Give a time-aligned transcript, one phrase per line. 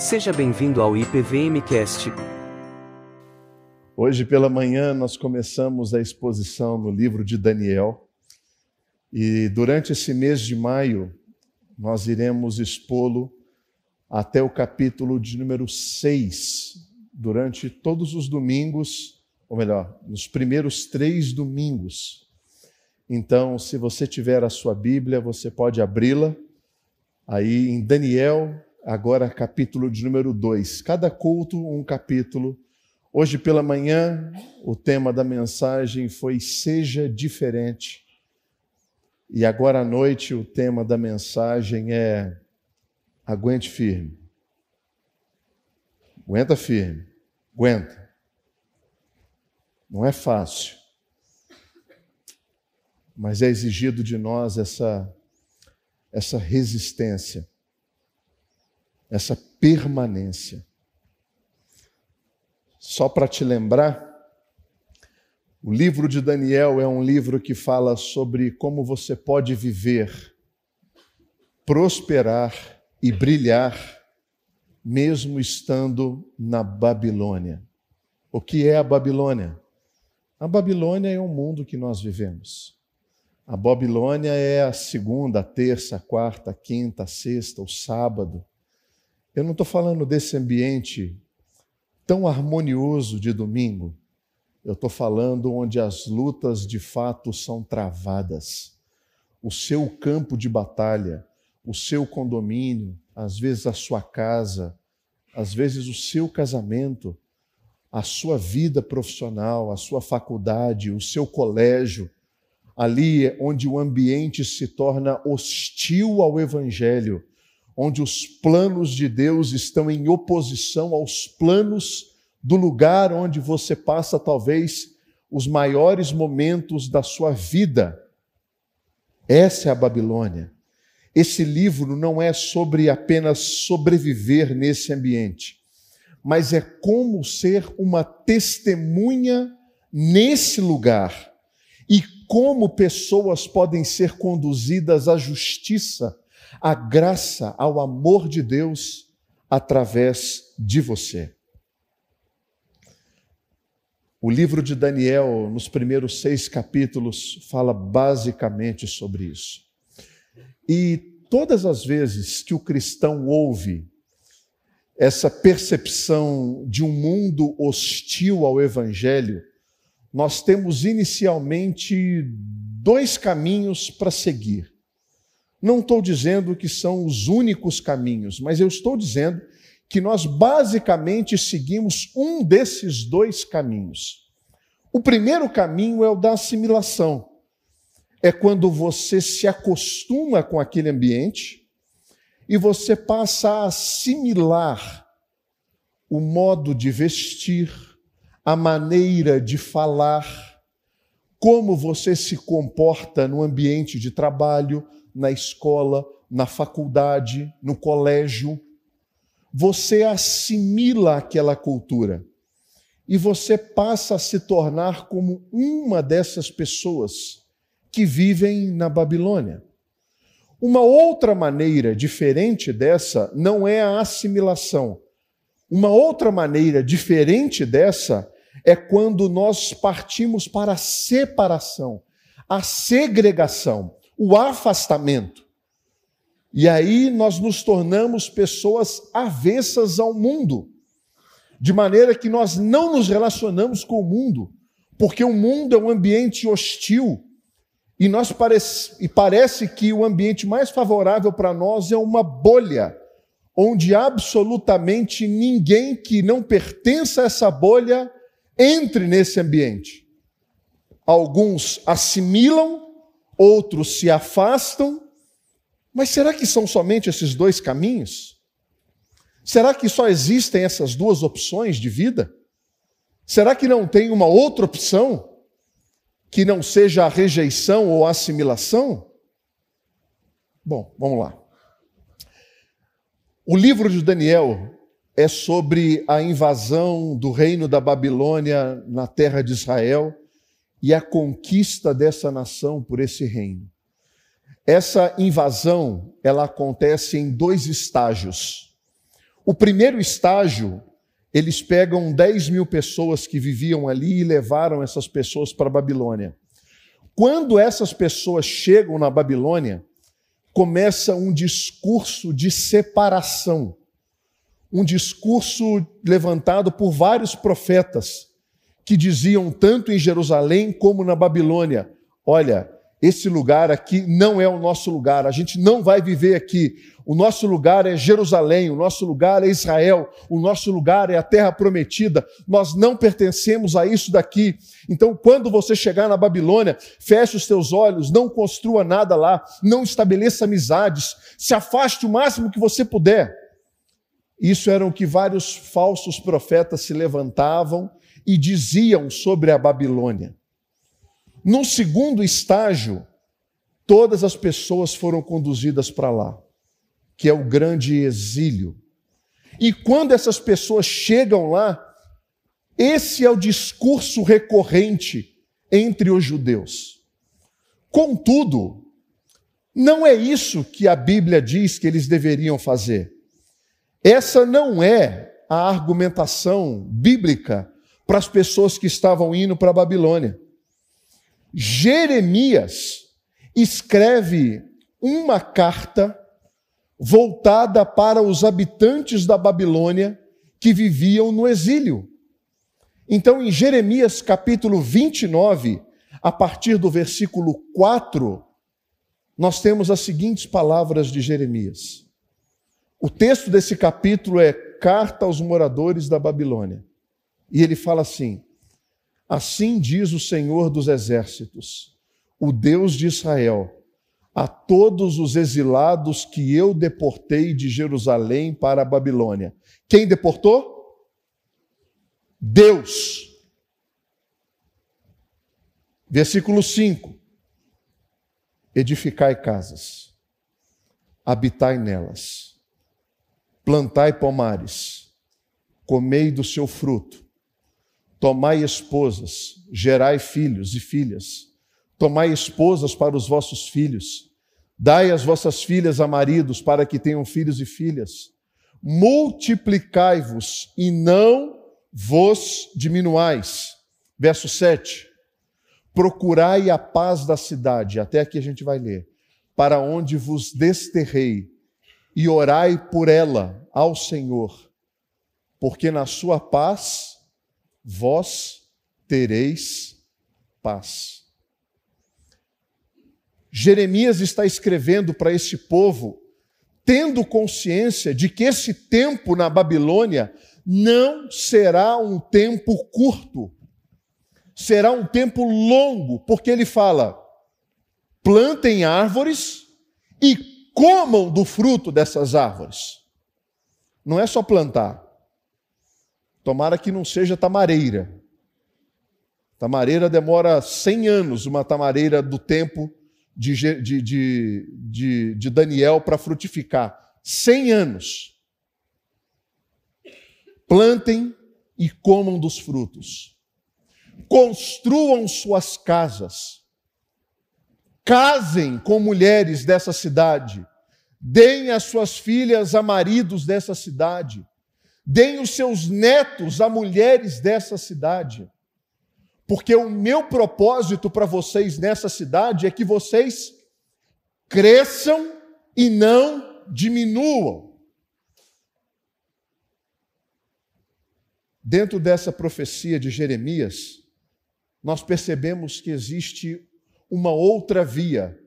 [0.00, 2.08] Seja bem-vindo ao IPVMcast.
[3.94, 8.08] Hoje pela manhã nós começamos a exposição no livro de Daniel.
[9.12, 11.14] E durante esse mês de maio
[11.78, 13.30] nós iremos expô-lo
[14.08, 16.76] até o capítulo de número 6,
[17.12, 22.26] durante todos os domingos, ou melhor, nos primeiros três domingos.
[23.06, 26.34] Então, se você tiver a sua Bíblia, você pode abri-la
[27.26, 30.82] aí em Daniel, agora capítulo de número 2.
[30.82, 32.58] Cada culto, um capítulo.
[33.12, 34.32] Hoje pela manhã,
[34.64, 38.06] o tema da mensagem foi Seja Diferente.
[39.28, 42.38] E agora à noite, o tema da mensagem é
[43.26, 44.18] Aguente firme.
[46.26, 47.06] Aguenta firme.
[47.54, 48.10] Aguenta.
[49.88, 50.76] Não é fácil.
[53.16, 55.12] Mas é exigido de nós essa,
[56.12, 57.49] essa resistência
[59.10, 60.64] essa permanência.
[62.78, 64.08] Só para te lembrar,
[65.62, 70.34] o livro de Daniel é um livro que fala sobre como você pode viver,
[71.66, 72.54] prosperar
[73.02, 73.76] e brilhar,
[74.82, 77.62] mesmo estando na Babilônia.
[78.32, 79.60] O que é a Babilônia?
[80.38, 82.78] A Babilônia é o mundo que nós vivemos.
[83.46, 88.42] A Babilônia é a segunda, a terça, a quarta, a quinta, a sexta, o sábado.
[89.32, 91.16] Eu não estou falando desse ambiente
[92.04, 93.96] tão harmonioso de domingo.
[94.64, 98.76] Eu estou falando onde as lutas de fato são travadas.
[99.40, 101.24] O seu campo de batalha,
[101.64, 104.76] o seu condomínio, às vezes a sua casa,
[105.32, 107.16] às vezes o seu casamento,
[107.92, 112.10] a sua vida profissional, a sua faculdade, o seu colégio,
[112.76, 117.29] ali onde o ambiente se torna hostil ao evangelho
[117.82, 122.10] onde os planos de Deus estão em oposição aos planos
[122.42, 124.88] do lugar onde você passa talvez
[125.30, 127.98] os maiores momentos da sua vida.
[129.26, 130.52] Essa é a Babilônia.
[131.14, 135.56] Esse livro não é sobre apenas sobreviver nesse ambiente,
[136.22, 139.50] mas é como ser uma testemunha
[139.90, 141.32] nesse lugar
[141.88, 146.19] e como pessoas podem ser conduzidas à justiça
[146.60, 149.10] a graça, ao amor de Deus
[149.48, 151.34] através de você.
[154.22, 159.62] O livro de Daniel, nos primeiros seis capítulos, fala basicamente sobre isso.
[160.68, 160.98] E
[161.30, 163.88] todas as vezes que o cristão ouve
[164.98, 169.42] essa percepção de um mundo hostil ao evangelho,
[170.12, 172.22] nós temos inicialmente
[172.82, 174.69] dois caminhos para seguir.
[175.60, 179.40] Não estou dizendo que são os únicos caminhos, mas eu estou dizendo
[179.88, 184.30] que nós basicamente seguimos um desses dois caminhos.
[184.92, 187.28] O primeiro caminho é o da assimilação.
[188.22, 191.66] É quando você se acostuma com aquele ambiente
[192.48, 195.06] e você passa a assimilar
[196.08, 197.72] o modo de vestir,
[198.44, 200.26] a maneira de falar,
[201.38, 208.60] como você se comporta no ambiente de trabalho, na escola, na faculdade, no colégio.
[209.52, 212.24] Você assimila aquela cultura
[213.08, 217.42] e você passa a se tornar como uma dessas pessoas
[217.90, 219.64] que vivem na Babilônia.
[220.60, 225.00] Uma outra maneira diferente dessa não é a assimilação.
[225.68, 228.30] Uma outra maneira diferente dessa
[228.64, 232.02] é quando nós partimos para a separação,
[232.48, 235.46] a segregação o afastamento.
[236.52, 240.68] E aí nós nos tornamos pessoas avessas ao mundo,
[241.58, 244.52] de maneira que nós não nos relacionamos com o mundo,
[244.98, 247.24] porque o mundo é um ambiente hostil
[247.98, 252.94] e nós parece, e parece que o ambiente mais favorável para nós é uma bolha,
[253.56, 258.10] onde absolutamente ninguém que não pertença a essa bolha
[258.58, 260.06] entre nesse ambiente.
[261.06, 262.89] Alguns assimilam
[263.40, 265.00] outros se afastam.
[265.94, 268.38] Mas será que são somente esses dois caminhos?
[269.42, 272.30] Será que só existem essas duas opções de vida?
[273.26, 275.38] Será que não tem uma outra opção
[276.30, 279.10] que não seja a rejeição ou a assimilação?
[280.62, 281.36] Bom, vamos lá.
[283.46, 284.78] O livro de Daniel
[285.16, 290.14] é sobre a invasão do reino da Babilônia na terra de Israel
[290.82, 293.68] e a conquista dessa nação por esse reino.
[294.66, 298.74] Essa invasão, ela acontece em dois estágios.
[299.44, 300.82] O primeiro estágio,
[301.32, 306.36] eles pegam 10 mil pessoas que viviam ali e levaram essas pessoas para a Babilônia.
[307.14, 309.84] Quando essas pessoas chegam na Babilônia,
[310.52, 313.76] começa um discurso de separação,
[314.72, 318.29] um discurso levantado por vários profetas
[318.84, 321.90] que diziam tanto em Jerusalém como na Babilônia:
[322.26, 322.68] olha,
[323.02, 326.74] esse lugar aqui não é o nosso lugar, a gente não vai viver aqui.
[327.06, 331.22] O nosso lugar é Jerusalém, o nosso lugar é Israel, o nosso lugar é a
[331.22, 332.24] terra prometida.
[332.46, 334.54] Nós não pertencemos a isso daqui.
[334.88, 339.82] Então, quando você chegar na Babilônia, feche os teus olhos, não construa nada lá, não
[339.82, 343.34] estabeleça amizades, se afaste o máximo que você puder.
[344.38, 347.90] Isso era o que vários falsos profetas se levantavam
[348.26, 350.34] e diziam sobre a Babilônia.
[351.44, 353.06] No segundo estágio,
[353.86, 356.38] todas as pessoas foram conduzidas para lá,
[357.16, 358.76] que é o grande exílio.
[359.58, 361.82] E quando essas pessoas chegam lá,
[362.76, 365.36] esse é o discurso recorrente
[365.70, 367.00] entre os judeus.
[367.90, 368.86] Contudo,
[369.74, 373.12] não é isso que a Bíblia diz que eles deveriam fazer.
[374.02, 377.69] Essa não é a argumentação bíblica
[378.10, 380.36] para as pessoas que estavam indo para a Babilônia.
[381.54, 383.02] Jeremias
[383.54, 384.64] escreve
[385.00, 386.18] uma carta
[386.98, 390.20] voltada para os habitantes da Babilônia
[390.58, 392.10] que viviam no exílio.
[393.08, 395.80] Então, em Jeremias capítulo 29,
[396.20, 398.44] a partir do versículo 4,
[399.38, 402.04] nós temos as seguintes palavras de Jeremias.
[403.00, 406.89] O texto desse capítulo é Carta aos moradores da Babilônia.
[407.50, 408.44] E ele fala assim:
[409.28, 411.96] Assim diz o Senhor dos Exércitos,
[412.38, 413.84] o Deus de Israel,
[414.34, 419.54] a todos os exilados que eu deportei de Jerusalém para a Babilônia.
[419.88, 420.78] Quem deportou?
[422.40, 423.28] Deus.
[426.08, 427.18] Versículo 5:
[428.74, 430.14] Edificai casas,
[431.24, 432.60] habitai nelas,
[433.64, 435.12] plantai pomares,
[435.84, 437.29] comei do seu fruto
[438.20, 441.46] Tomai esposas, gerai filhos e filhas.
[441.98, 444.30] Tomai esposas para os vossos filhos.
[444.78, 448.30] Dai as vossas filhas a maridos, para que tenham filhos e filhas.
[448.82, 451.58] Multiplicai-vos e não
[451.90, 453.70] vos diminuais.
[454.18, 455.08] Verso 7.
[455.94, 459.08] Procurai a paz da cidade, até aqui a gente vai ler,
[459.56, 461.48] para onde vos desterrei,
[462.14, 464.70] e orai por ela ao Senhor,
[465.58, 467.09] porque na sua paz
[467.84, 468.62] vós
[469.06, 469.96] tereis
[470.62, 471.24] paz.
[473.50, 476.22] Jeremias está escrevendo para esse povo,
[476.84, 480.32] tendo consciência de que esse tempo na Babilônia
[480.64, 483.50] não será um tempo curto,
[484.54, 487.20] será um tempo longo, porque ele fala:
[488.22, 489.62] plantem árvores
[490.22, 490.36] e
[490.72, 493.00] comam do fruto dessas árvores.
[494.04, 495.02] Não é só plantar,
[496.42, 498.12] Tomara que não seja tamareira.
[499.58, 502.90] Tamareira demora 100 anos, uma tamareira do tempo
[503.36, 506.98] de, de, de, de, de Daniel para frutificar.
[507.22, 508.40] 100 anos.
[510.66, 511.36] Plantem
[511.78, 513.36] e comam dos frutos.
[514.28, 516.62] Construam suas casas.
[518.02, 520.66] Casem com mulheres dessa cidade.
[521.20, 524.46] Deem as suas filhas a maridos dessa cidade
[525.12, 528.48] Deem os seus netos a mulheres dessa cidade.
[529.44, 533.52] Porque o meu propósito para vocês nessa cidade é que vocês
[534.48, 535.36] cresçam
[535.76, 537.76] e não diminuam.
[541.60, 544.04] Dentro dessa profecia de Jeremias,
[544.80, 546.64] nós percebemos que existe
[547.10, 548.40] uma outra via,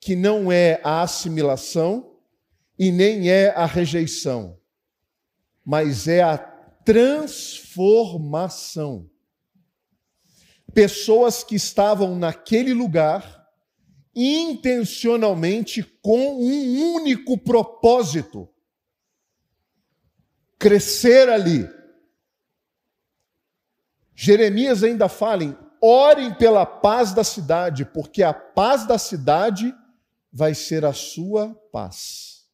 [0.00, 2.18] que não é a assimilação
[2.76, 4.59] e nem é a rejeição
[5.64, 9.08] mas é a transformação.
[10.72, 13.40] Pessoas que estavam naquele lugar
[14.14, 18.48] intencionalmente com um único propósito:
[20.58, 21.68] crescer ali.
[24.14, 29.74] Jeremias ainda fala: orem pela paz da cidade, porque a paz da cidade
[30.32, 32.48] vai ser a sua paz.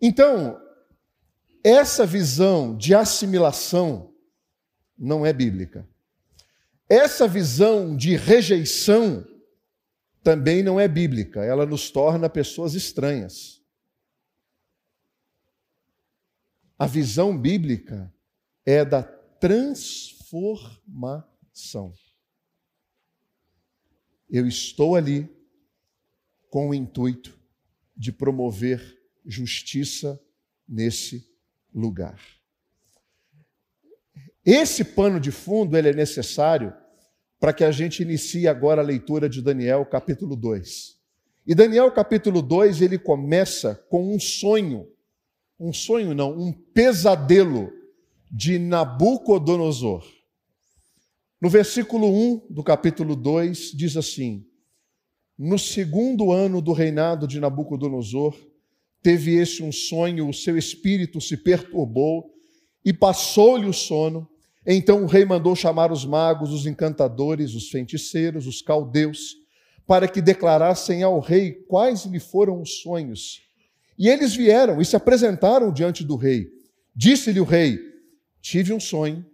[0.00, 0.60] Então,
[1.62, 4.12] essa visão de assimilação
[4.98, 5.88] não é bíblica.
[6.88, 9.24] Essa visão de rejeição
[10.22, 13.60] também não é bíblica, ela nos torna pessoas estranhas.
[16.78, 18.14] A visão bíblica
[18.64, 21.92] é da transformação.
[24.28, 25.28] Eu estou ali
[26.48, 27.36] com o intuito
[27.96, 30.22] de promover justiça
[30.68, 31.31] nesse
[31.74, 32.18] lugar.
[34.44, 36.72] Esse pano de fundo ele é necessário
[37.38, 40.96] para que a gente inicie agora a leitura de Daniel capítulo 2.
[41.46, 44.86] E Daniel capítulo 2, ele começa com um sonho,
[45.58, 47.72] um sonho não, um pesadelo
[48.30, 50.04] de Nabucodonosor.
[51.40, 54.46] No versículo 1 do capítulo 2 diz assim:
[55.36, 58.36] No segundo ano do reinado de Nabucodonosor,
[59.02, 62.30] teve este um sonho, o seu espírito se perturbou
[62.84, 64.28] e passou-lhe o sono.
[64.66, 69.36] Então o rei mandou chamar os magos, os encantadores, os feiticeiros, os caldeus,
[69.86, 73.40] para que declarassem ao rei quais lhe foram os sonhos.
[73.98, 76.48] E eles vieram e se apresentaram diante do rei.
[76.94, 77.78] Disse-lhe o rei:
[78.40, 79.24] Tive um sonho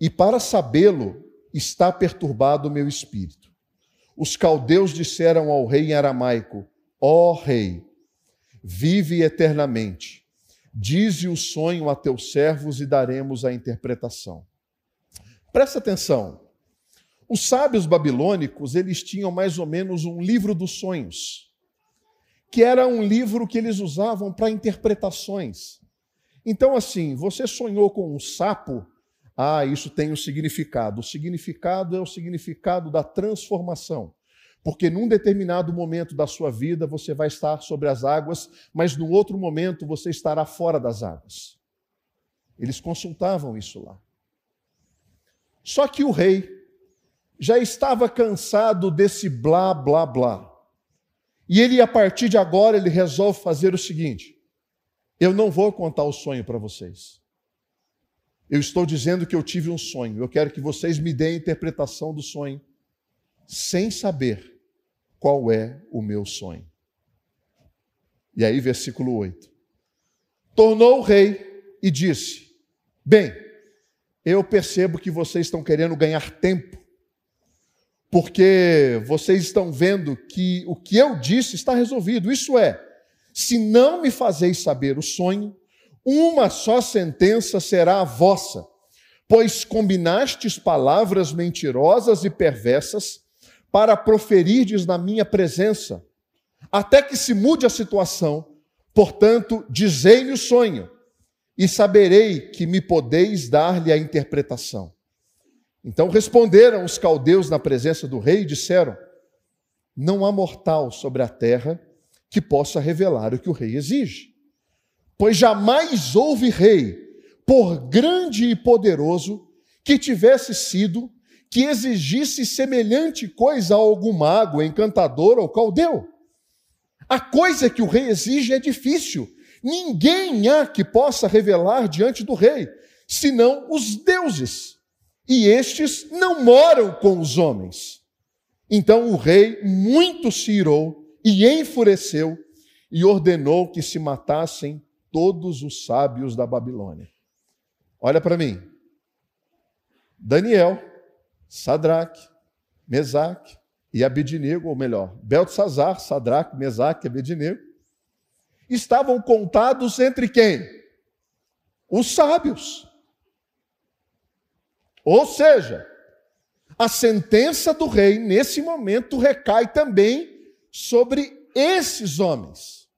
[0.00, 1.22] e para sabê-lo
[1.54, 3.50] está perturbado o meu espírito.
[4.16, 6.66] Os caldeus disseram ao rei em aramaico:
[7.00, 7.84] Ó oh, rei,
[8.62, 10.24] vive eternamente.
[10.72, 14.46] Dize o sonho a teus servos e daremos a interpretação.
[15.52, 16.40] Presta atenção.
[17.28, 21.52] Os sábios babilônicos, eles tinham mais ou menos um livro dos sonhos,
[22.50, 25.80] que era um livro que eles usavam para interpretações.
[26.44, 28.86] Então, assim, você sonhou com um sapo,
[29.36, 31.00] ah, isso tem um significado.
[31.00, 34.12] O significado é o significado da transformação.
[34.62, 39.08] Porque num determinado momento da sua vida você vai estar sobre as águas, mas no
[39.08, 41.58] outro momento você estará fora das águas.
[42.58, 43.98] Eles consultavam isso lá.
[45.64, 46.48] Só que o rei
[47.38, 50.46] já estava cansado desse blá blá blá.
[51.48, 54.38] E ele a partir de agora ele resolve fazer o seguinte:
[55.18, 57.20] eu não vou contar o sonho para vocês.
[58.48, 60.18] Eu estou dizendo que eu tive um sonho.
[60.18, 62.60] Eu quero que vocês me deem a interpretação do sonho,
[63.46, 64.49] sem saber
[65.20, 66.66] qual é o meu sonho.
[68.34, 69.50] E aí, versículo 8:
[70.56, 72.56] Tornou o rei e disse:
[73.04, 73.32] Bem,
[74.24, 76.78] eu percebo que vocês estão querendo ganhar tempo,
[78.10, 82.32] porque vocês estão vendo que o que eu disse está resolvido.
[82.32, 82.82] Isso é,
[83.34, 85.54] se não me fazeis saber o sonho,
[86.02, 88.66] uma só sentença será a vossa,
[89.28, 93.20] pois combinastes palavras mentirosas e perversas
[93.70, 96.04] para proferirdes na minha presença,
[96.70, 98.46] até que se mude a situação.
[98.92, 100.90] Portanto, dizei-me o sonho,
[101.56, 104.92] e saberei que me podeis dar-lhe a interpretação.
[105.84, 108.96] Então responderam os caldeus na presença do rei e disseram:
[109.96, 111.80] Não há mortal sobre a terra
[112.30, 114.30] que possa revelar o que o rei exige
[115.20, 116.96] pois jamais houve rei,
[117.44, 119.46] por grande e poderoso,
[119.84, 121.12] que tivesse sido,
[121.50, 126.08] que exigisse semelhante coisa a algum mago, encantador ou caldeu.
[127.08, 129.28] A coisa que o rei exige é difícil.
[129.60, 132.68] Ninguém há que possa revelar diante do rei,
[133.06, 134.76] senão os deuses.
[135.28, 138.00] E estes não moram com os homens.
[138.70, 142.38] Então o rei muito se irou e enfureceu
[142.90, 144.80] e ordenou que se matassem
[145.10, 147.08] todos os sábios da Babilônia.
[148.00, 148.62] Olha para mim.
[150.16, 150.80] Daniel,
[151.50, 152.30] Sadraque,
[152.86, 153.58] Mesaque
[153.92, 157.60] e Abednego, ou melhor, Beltzazar, Sadraque, Mesaque e Abednego,
[158.68, 160.64] estavam contados entre quem?
[161.90, 162.88] Os sábios.
[165.04, 165.84] Ou seja,
[166.78, 172.88] a sentença do rei, nesse momento, recai também sobre esses homens.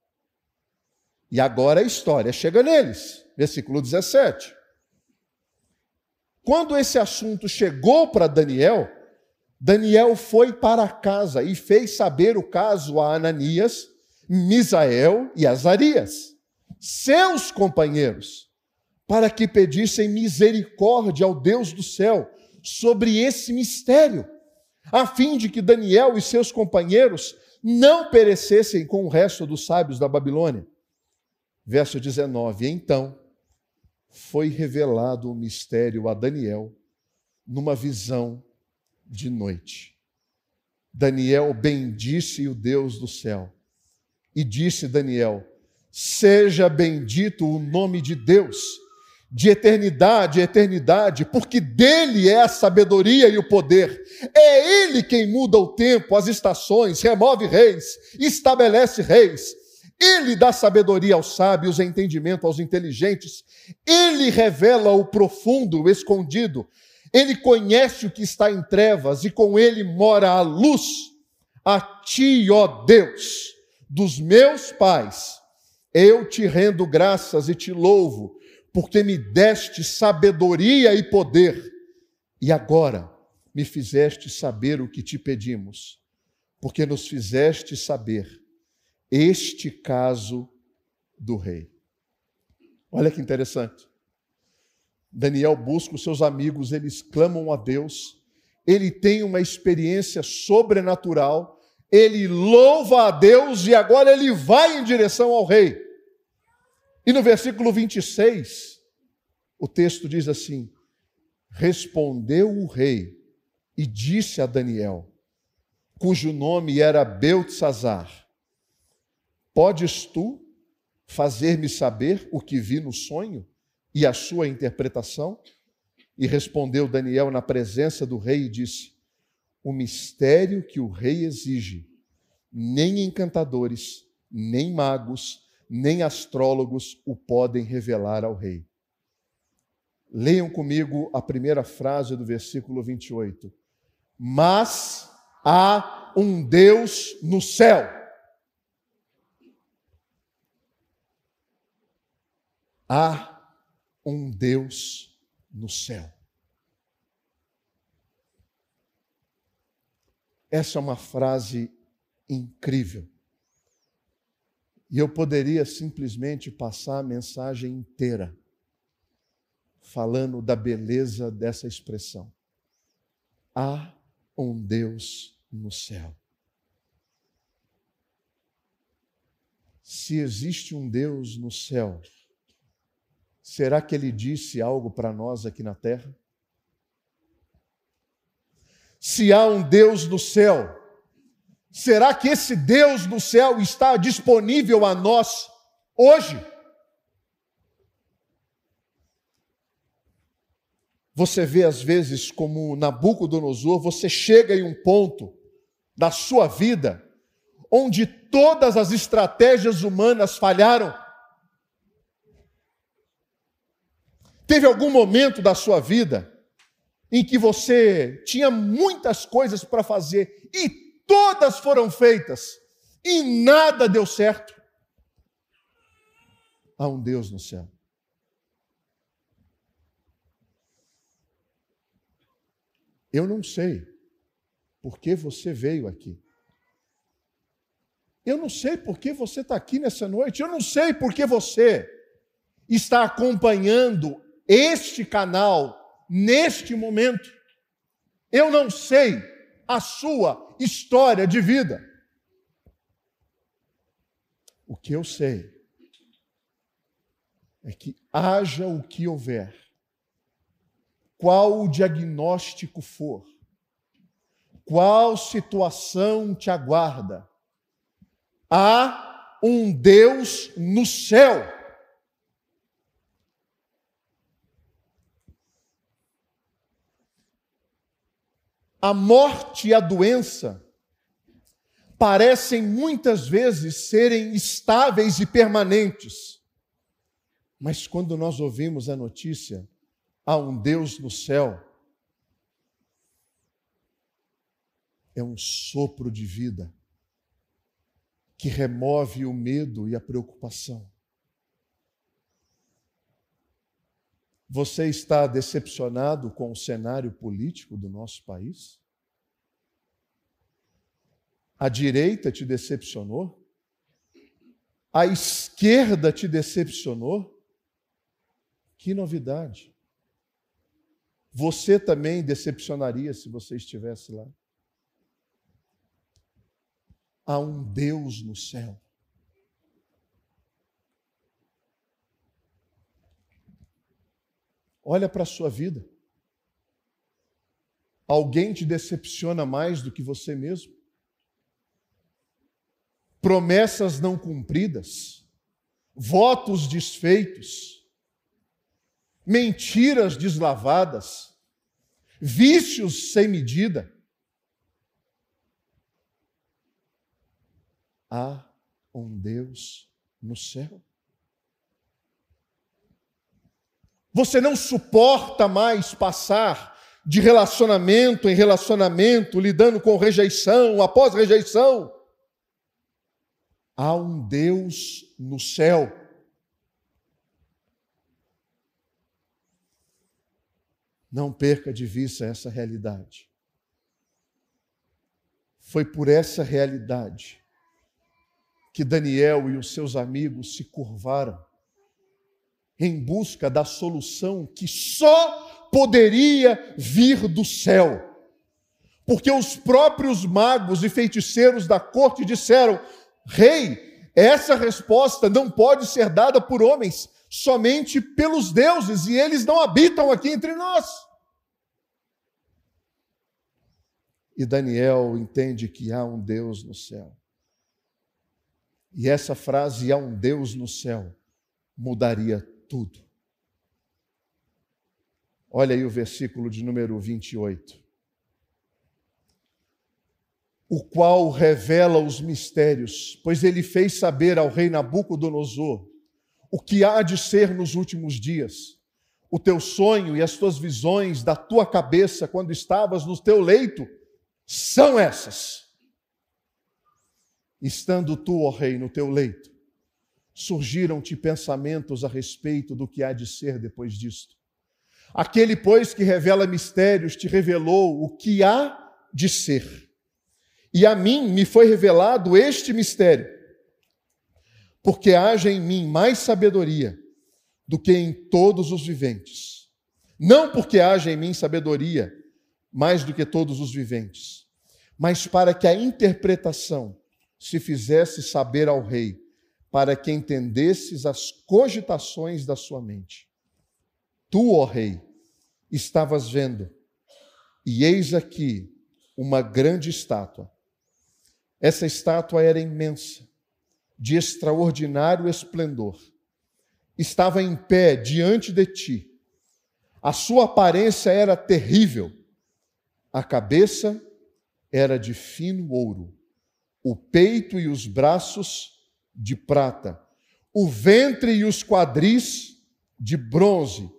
[1.30, 3.25] E agora a história chega neles.
[3.35, 4.54] Versículo 17.
[6.44, 8.88] Quando esse assunto chegou para Daniel,
[9.61, 13.87] Daniel foi para casa e fez saber o caso a Ananias,
[14.28, 16.34] Misael e Azarias,
[16.80, 18.50] seus companheiros,
[19.06, 22.28] para que pedissem misericórdia ao Deus do céu
[22.61, 24.28] sobre esse mistério,
[24.90, 29.99] a fim de que Daniel e seus companheiros não perecessem com o resto dos sábios
[29.99, 30.66] da Babilônia.
[31.64, 33.21] Verso 19: Então
[34.12, 36.73] foi revelado o mistério a Daniel
[37.47, 38.42] numa visão
[39.07, 39.97] de noite.
[40.92, 43.50] Daniel bendisse o Deus do céu.
[44.37, 45.42] E disse Daniel:
[45.90, 48.59] Seja bendito o nome de Deus,
[49.31, 54.02] de eternidade a eternidade, porque dele é a sabedoria e o poder.
[54.35, 57.85] É ele quem muda o tempo, as estações, remove reis,
[58.19, 59.62] estabelece reis
[60.02, 63.44] Ele dá sabedoria aos sábios, entendimento aos inteligentes.
[63.87, 66.68] Ele revela o profundo, o escondido.
[67.12, 71.12] Ele conhece o que está em trevas e com ele mora a luz.
[71.64, 73.54] A ti, ó Deus,
[73.88, 75.37] dos meus pais,
[75.94, 78.37] eu te rendo graças e te louvo,
[78.73, 81.71] porque me deste sabedoria e poder,
[82.40, 83.09] e agora
[83.54, 86.00] me fizeste saber o que te pedimos,
[86.61, 88.41] porque nos fizeste saber
[89.14, 90.49] este caso
[91.19, 91.71] do rei.
[92.90, 93.87] Olha que interessante.
[95.12, 98.19] Daniel busca os seus amigos, eles clamam a Deus,
[98.66, 105.31] ele tem uma experiência sobrenatural, ele louva a Deus e agora ele vai em direção
[105.31, 105.78] ao rei.
[107.04, 108.81] E no versículo 26,
[109.59, 110.73] o texto diz assim:
[111.50, 113.14] Respondeu o rei
[113.76, 115.12] e disse a Daniel,
[115.99, 118.21] cujo nome era Beltesazar,
[119.54, 120.40] Podes tu
[121.06, 123.47] fazer-me saber o que vi no sonho
[123.94, 125.38] e a sua interpretação?
[126.16, 128.94] E respondeu Daniel na presença do rei e disse:
[129.62, 131.87] O mistério que o rei exige,
[132.50, 138.66] nem encantadores, nem magos, nem astrólogos o podem revelar ao rei.
[140.11, 143.52] Leiam comigo a primeira frase do versículo 28.
[144.18, 145.11] Mas
[145.44, 148.01] há um Deus no céu
[152.94, 153.42] Há
[154.04, 155.18] um Deus
[155.50, 156.12] no céu.
[160.50, 161.72] Essa é uma frase
[162.28, 163.08] incrível.
[164.90, 168.38] E eu poderia simplesmente passar a mensagem inteira
[169.80, 172.30] falando da beleza dessa expressão.
[173.54, 173.90] Há
[174.37, 176.14] um Deus no céu.
[179.82, 181.99] Se existe um Deus no céu,
[183.42, 186.14] Será que ele disse algo para nós aqui na terra?
[189.00, 190.81] Se há um Deus no céu,
[191.70, 195.50] será que esse Deus no céu está disponível a nós
[195.96, 196.40] hoje?
[201.14, 205.37] Você vê às vezes como Nabucodonosor, você chega em um ponto
[205.96, 207.07] da sua vida
[207.70, 211.01] onde todas as estratégias humanas falharam
[214.52, 216.30] Teve algum momento da sua vida
[217.10, 220.68] em que você tinha muitas coisas para fazer e
[221.06, 222.58] todas foram feitas
[223.02, 224.54] e nada deu certo?
[226.76, 227.66] Há um Deus no céu.
[233.10, 233.88] Eu não sei
[234.82, 236.22] por que você veio aqui.
[238.22, 240.42] Eu não sei por que você está aqui nessa noite.
[240.42, 241.88] Eu não sei por que você
[242.68, 247.33] está acompanhando este canal neste momento.
[248.31, 249.22] Eu não sei
[249.66, 251.83] a sua história de vida.
[254.66, 255.50] O que eu sei
[257.64, 259.55] é que haja o que houver,
[261.16, 263.24] qual o diagnóstico for,
[264.64, 267.28] qual situação te aguarda,
[268.50, 271.62] há um Deus no céu
[278.83, 280.61] a morte e a doença
[281.97, 286.42] parecem muitas vezes serem estáveis e permanentes.
[287.61, 289.68] Mas quando nós ouvimos a notícia,
[290.27, 291.64] há um Deus no céu,
[295.14, 296.75] é um sopro de vida
[298.37, 300.91] que remove o medo e a preocupação.
[304.54, 308.78] Você está decepcionado com o cenário político do nosso país?
[311.58, 313.42] A direita te decepcionou?
[314.92, 317.42] A esquerda te decepcionou?
[318.76, 319.74] Que novidade!
[321.32, 324.30] Você também decepcionaria se você estivesse lá?
[327.24, 328.78] Há um Deus no céu
[334.83, 335.87] Olha para a sua vida.
[338.07, 340.75] Alguém te decepciona mais do que você mesmo?
[343.21, 345.25] Promessas não cumpridas,
[345.95, 347.88] votos desfeitos,
[349.25, 351.33] mentiras deslavadas,
[352.21, 353.90] vícios sem medida.
[358.11, 358.45] Há
[358.92, 359.88] um Deus
[360.21, 360.83] no céu.
[364.12, 366.72] Você não suporta mais passar
[367.05, 371.92] de relacionamento em relacionamento, lidando com rejeição após rejeição.
[373.77, 375.90] Há um Deus no céu.
[381.11, 383.29] Não perca de vista essa realidade.
[385.59, 387.42] Foi por essa realidade
[388.72, 391.42] que Daniel e os seus amigos se curvaram
[392.83, 398.11] em busca da solução que só poderia vir do céu.
[399.07, 402.81] Porque os próprios magos e feiticeiros da corte disseram:
[403.25, 409.61] Rei, essa resposta não pode ser dada por homens, somente pelos deuses, e eles não
[409.61, 410.85] habitam aqui entre nós.
[414.37, 417.16] E Daniel entende que há um Deus no céu.
[418.92, 421.14] E essa frase, há um Deus no céu,
[421.77, 423.00] mudaria tudo.
[425.50, 427.78] Olha aí o versículo de número 28.
[430.70, 435.87] O qual revela os mistérios, pois ele fez saber ao rei Nabucodonosor
[436.50, 438.80] o que há de ser nos últimos dias.
[439.30, 443.87] O teu sonho e as tuas visões da tua cabeça quando estavas no teu leito
[444.46, 445.70] são essas.
[447.61, 449.51] Estando tu, ó rei, no teu leito,
[450.35, 454.35] surgiram-te pensamentos a respeito do que há de ser depois disto.
[455.14, 458.79] Aquele, pois, que revela mistérios, te revelou o que há
[459.12, 459.90] de ser.
[460.73, 463.27] E a mim me foi revelado este mistério,
[464.83, 466.99] porque haja em mim mais sabedoria
[467.68, 469.68] do que em todos os viventes.
[470.18, 472.12] Não porque haja em mim sabedoria
[472.73, 474.47] mais do que todos os viventes,
[474.99, 476.99] mas para que a interpretação
[477.38, 479.21] se fizesse saber ao rei,
[479.72, 483.28] para que entendesses as cogitações da sua mente.
[484.30, 485.00] Tu, ó rei,
[485.70, 486.70] estavas vendo,
[487.66, 488.72] e eis aqui
[489.16, 490.48] uma grande estátua.
[491.61, 493.26] Essa estátua era imensa,
[493.98, 495.98] de extraordinário esplendor.
[496.96, 499.11] Estava em pé diante de ti.
[500.00, 502.12] A sua aparência era terrível.
[503.12, 504.00] A cabeça
[504.70, 506.14] era de fino ouro
[506.82, 508.82] o peito e os braços
[509.14, 510.01] de prata,
[510.53, 512.57] o ventre e os quadris
[512.98, 513.90] de bronze,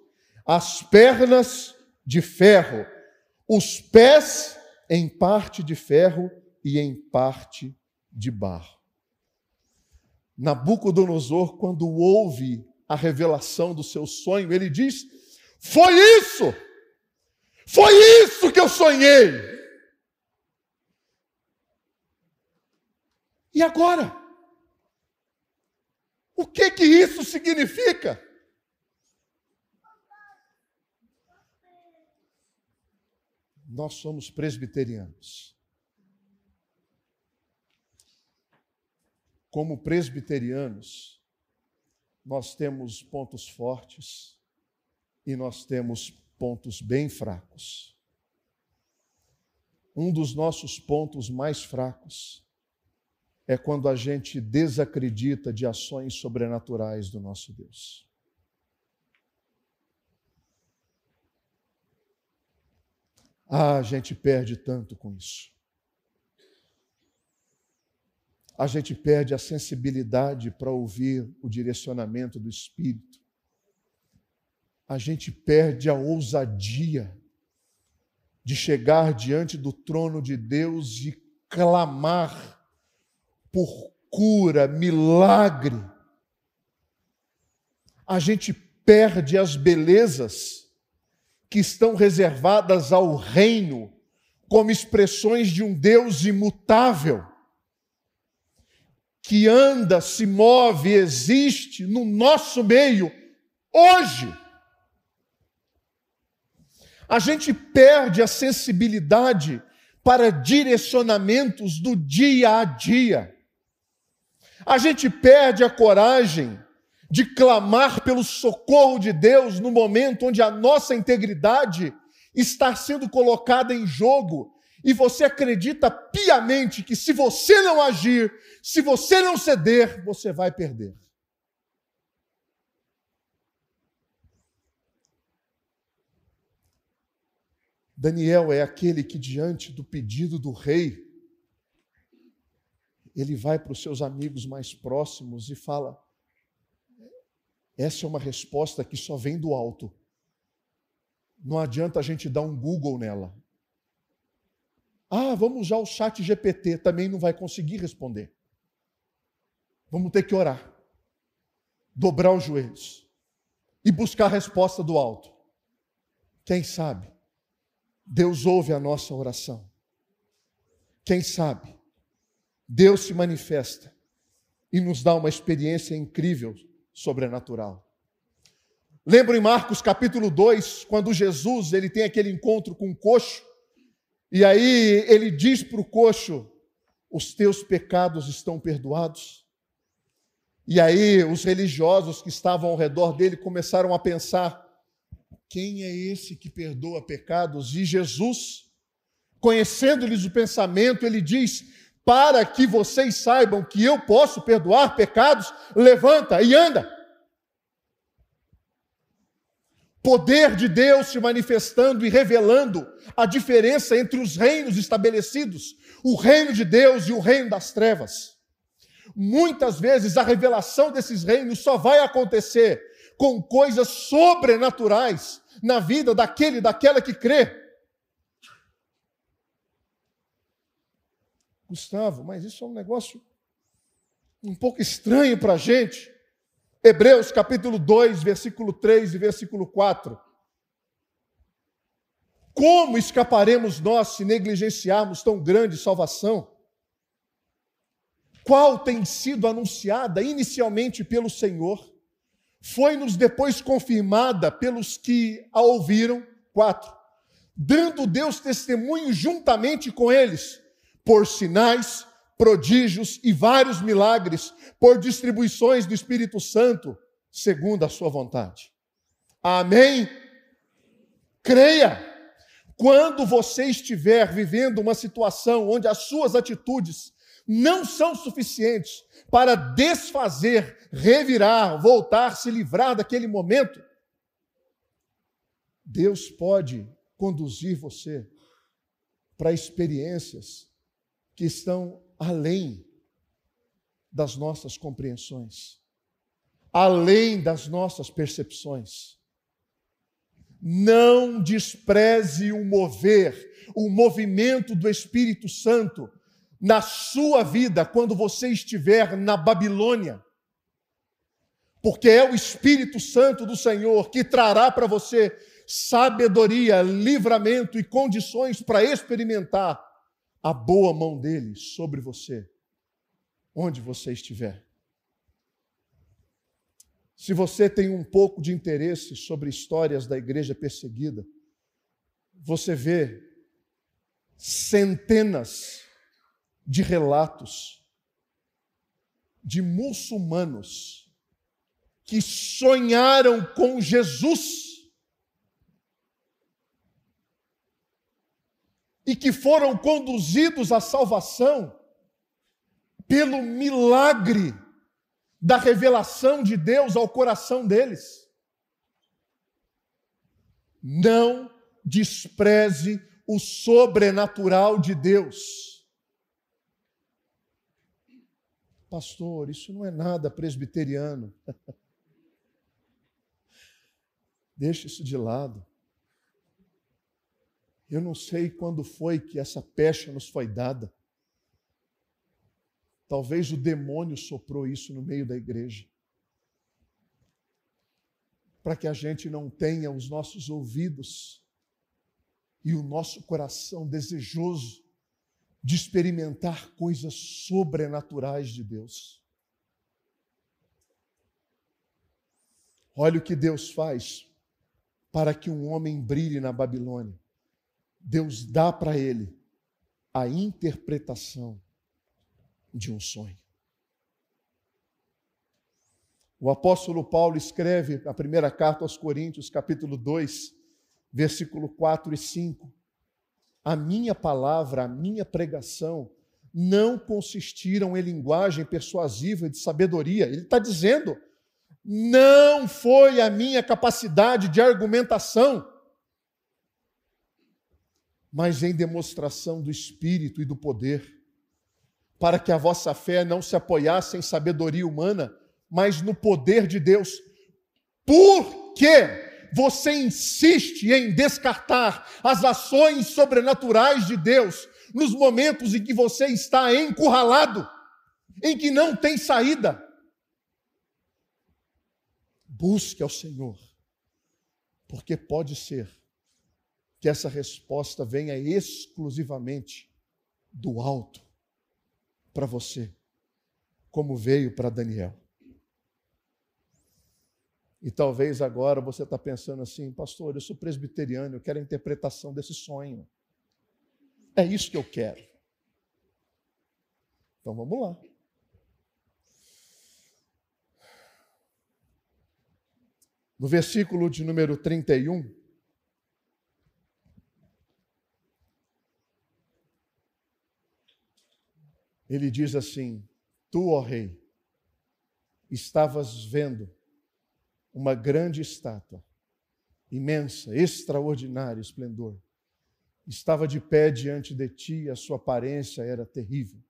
[0.46, 2.86] as pernas de ferro,
[3.48, 4.58] os pés
[4.90, 6.30] em parte de ferro
[6.64, 7.76] e em parte
[8.12, 8.78] de barro.
[10.38, 15.06] Nabucodonosor, quando ouve a revelação do seu sonho, ele diz:
[15.60, 16.54] Foi isso!
[17.66, 19.54] Foi isso que eu sonhei!
[23.54, 24.23] E agora?
[26.54, 28.22] Que que isso significa?
[33.68, 35.58] Nós somos presbiterianos.
[39.50, 41.20] Como presbiterianos,
[42.24, 44.40] nós temos pontos fortes
[45.26, 47.98] e nós temos pontos bem fracos.
[49.96, 52.44] Um dos nossos pontos mais fracos
[53.48, 58.08] é quando a gente desacredita de ações sobrenaturais do nosso Deus.
[63.48, 65.52] Ah, a gente perde tanto com isso.
[68.58, 73.20] A gente perde a sensibilidade para ouvir o direcionamento do Espírito.
[74.88, 77.16] A gente perde a ousadia
[78.44, 81.12] de chegar diante do trono de Deus e
[81.50, 82.63] clamar
[83.54, 85.80] por cura, milagre.
[88.06, 90.64] A gente perde as belezas
[91.50, 93.94] que estão reservadas ao reino
[94.50, 97.26] como expressões de um Deus imutável,
[99.22, 103.12] que anda, se move, existe no nosso meio
[103.72, 104.32] hoje.
[107.08, 109.62] A gente perde a sensibilidade
[110.04, 113.34] para direcionamentos do dia a dia.
[114.66, 116.60] A gente perde a coragem
[117.10, 121.94] de clamar pelo socorro de Deus no momento onde a nossa integridade
[122.34, 128.82] está sendo colocada em jogo e você acredita piamente que se você não agir, se
[128.82, 130.96] você não ceder, você vai perder.
[137.96, 141.13] Daniel é aquele que, diante do pedido do rei,
[143.16, 146.02] ele vai para os seus amigos mais próximos e fala:
[147.78, 149.94] Essa é uma resposta que só vem do alto.
[151.44, 153.36] Não adianta a gente dar um Google nela.
[155.10, 158.34] Ah, vamos usar o chat GPT, também não vai conseguir responder.
[159.92, 160.74] Vamos ter que orar,
[161.94, 163.08] dobrar os joelhos
[163.86, 165.32] e buscar a resposta do alto.
[166.44, 167.14] Quem sabe
[168.06, 169.70] Deus ouve a nossa oração.
[171.06, 171.78] Quem sabe
[172.76, 173.94] Deus se manifesta
[174.72, 176.56] e nos dá uma experiência incrível,
[176.92, 177.88] sobrenatural.
[179.06, 183.44] Lembro em Marcos capítulo 2, quando Jesus ele tem aquele encontro com o coxo,
[184.32, 186.52] e aí ele diz para o coxo:
[187.12, 189.46] Os teus pecados estão perdoados.
[190.68, 194.68] E aí os religiosos que estavam ao redor dele começaram a pensar:
[195.48, 197.76] quem é esse que perdoa pecados?
[197.76, 198.72] E Jesus,
[199.40, 206.42] conhecendo-lhes o pensamento, ele diz: para que vocês saibam que eu posso perdoar pecados, levanta
[206.42, 206.92] e anda.
[210.02, 212.86] Poder de Deus se manifestando e revelando
[213.16, 218.34] a diferença entre os reinos estabelecidos, o reino de Deus e o reino das trevas.
[219.16, 222.82] Muitas vezes a revelação desses reinos só vai acontecer
[223.18, 227.63] com coisas sobrenaturais na vida daquele, daquela que crê.
[231.74, 233.20] Gustavo, mas isso é um negócio
[234.44, 236.14] um pouco estranho para a gente.
[236.84, 240.16] Hebreus capítulo 2, versículo 3 e versículo 4.
[242.54, 246.56] Como escaparemos nós se negligenciarmos tão grande salvação?
[248.46, 251.92] Qual tem sido anunciada inicialmente pelo Senhor,
[252.62, 256.24] foi-nos depois confirmada pelos que a ouviram.
[256.54, 256.94] 4.
[257.56, 260.63] Dando Deus testemunho juntamente com eles
[261.06, 262.06] por sinais,
[262.38, 266.98] prodígios e vários milagres, por distribuições do Espírito Santo,
[267.32, 268.72] segundo a sua vontade.
[269.42, 270.10] Amém?
[271.42, 272.12] Creia.
[272.76, 277.14] Quando você estiver vivendo uma situação onde as suas atitudes
[277.48, 283.84] não são suficientes para desfazer, revirar, voltar, se livrar daquele momento,
[285.86, 286.88] Deus pode
[287.18, 288.28] conduzir você
[289.38, 290.73] para experiências
[291.36, 292.86] que estão além
[294.12, 295.80] das nossas compreensões,
[296.72, 299.18] além das nossas percepções.
[300.62, 306.10] Não despreze o mover, o movimento do Espírito Santo
[306.62, 310.24] na sua vida quando você estiver na Babilônia.
[311.82, 318.62] Porque é o Espírito Santo do Senhor que trará para você sabedoria, livramento e condições
[318.62, 319.93] para experimentar
[320.44, 322.48] a boa mão dele sobre você,
[323.56, 324.68] onde você estiver.
[327.16, 331.26] Se você tem um pouco de interesse sobre histórias da igreja perseguida,
[332.34, 333.24] você vê
[334.36, 335.82] centenas
[336.68, 337.82] de relatos
[339.42, 341.10] de muçulmanos
[342.04, 344.73] que sonharam com Jesus
[349.06, 351.78] e que foram conduzidos à salvação
[353.08, 354.54] pelo milagre
[355.42, 358.30] da revelação de Deus ao coração deles.
[360.82, 365.86] Não despreze o sobrenatural de Deus.
[368.90, 371.34] Pastor, isso não é nada presbiteriano.
[374.56, 375.66] Deixa isso de lado.
[377.94, 380.92] Eu não sei quando foi que essa pecha nos foi dada.
[383.08, 385.88] Talvez o demônio soprou isso no meio da igreja.
[388.64, 391.46] Para que a gente não tenha os nossos ouvidos
[392.66, 394.84] e o nosso coração desejoso
[395.64, 399.24] de experimentar coisas sobrenaturais de Deus.
[402.96, 404.28] Olha o que Deus faz
[405.12, 407.22] para que um homem brilhe na Babilônia.
[408.04, 409.34] Deus dá para ele
[410.14, 411.60] a interpretação
[412.74, 413.38] de um sonho.
[416.40, 420.54] O apóstolo Paulo escreve a primeira carta aos Coríntios, capítulo 2,
[421.12, 422.72] versículo 4 e 5.
[423.64, 426.12] A minha palavra, a minha pregação
[426.54, 430.26] não consistiram em linguagem persuasiva de sabedoria.
[430.26, 431.18] Ele está dizendo,
[431.84, 435.73] não foi a minha capacidade de argumentação
[438.34, 441.22] mas em demonstração do Espírito e do poder,
[442.18, 445.32] para que a vossa fé não se apoiasse em sabedoria humana,
[445.70, 447.12] mas no poder de Deus.
[448.04, 455.94] Por que você insiste em descartar as ações sobrenaturais de Deus nos momentos em que
[455.94, 457.70] você está encurralado,
[458.44, 459.80] em que não tem saída?
[462.48, 463.60] Busque ao Senhor,
[464.88, 466.03] porque pode ser
[467.04, 469.94] que essa resposta venha exclusivamente
[470.54, 471.22] do alto
[472.34, 472.96] para você,
[473.92, 475.14] como veio para Daniel.
[477.82, 482.34] E talvez agora você está pensando assim, pastor, eu sou presbiteriano, eu quero a interpretação
[482.34, 483.06] desse sonho.
[484.34, 485.22] É isso que eu quero.
[487.42, 488.02] Então vamos lá.
[493.38, 495.43] No versículo de número 31,
[502.16, 503.04] ele diz assim:
[503.50, 504.20] Tu, ó rei,
[505.50, 506.70] estavas vendo
[507.74, 509.04] uma grande estátua,
[509.92, 512.20] imensa, extraordinário esplendor.
[513.06, 516.62] Estava de pé diante de ti, a sua aparência era terrível.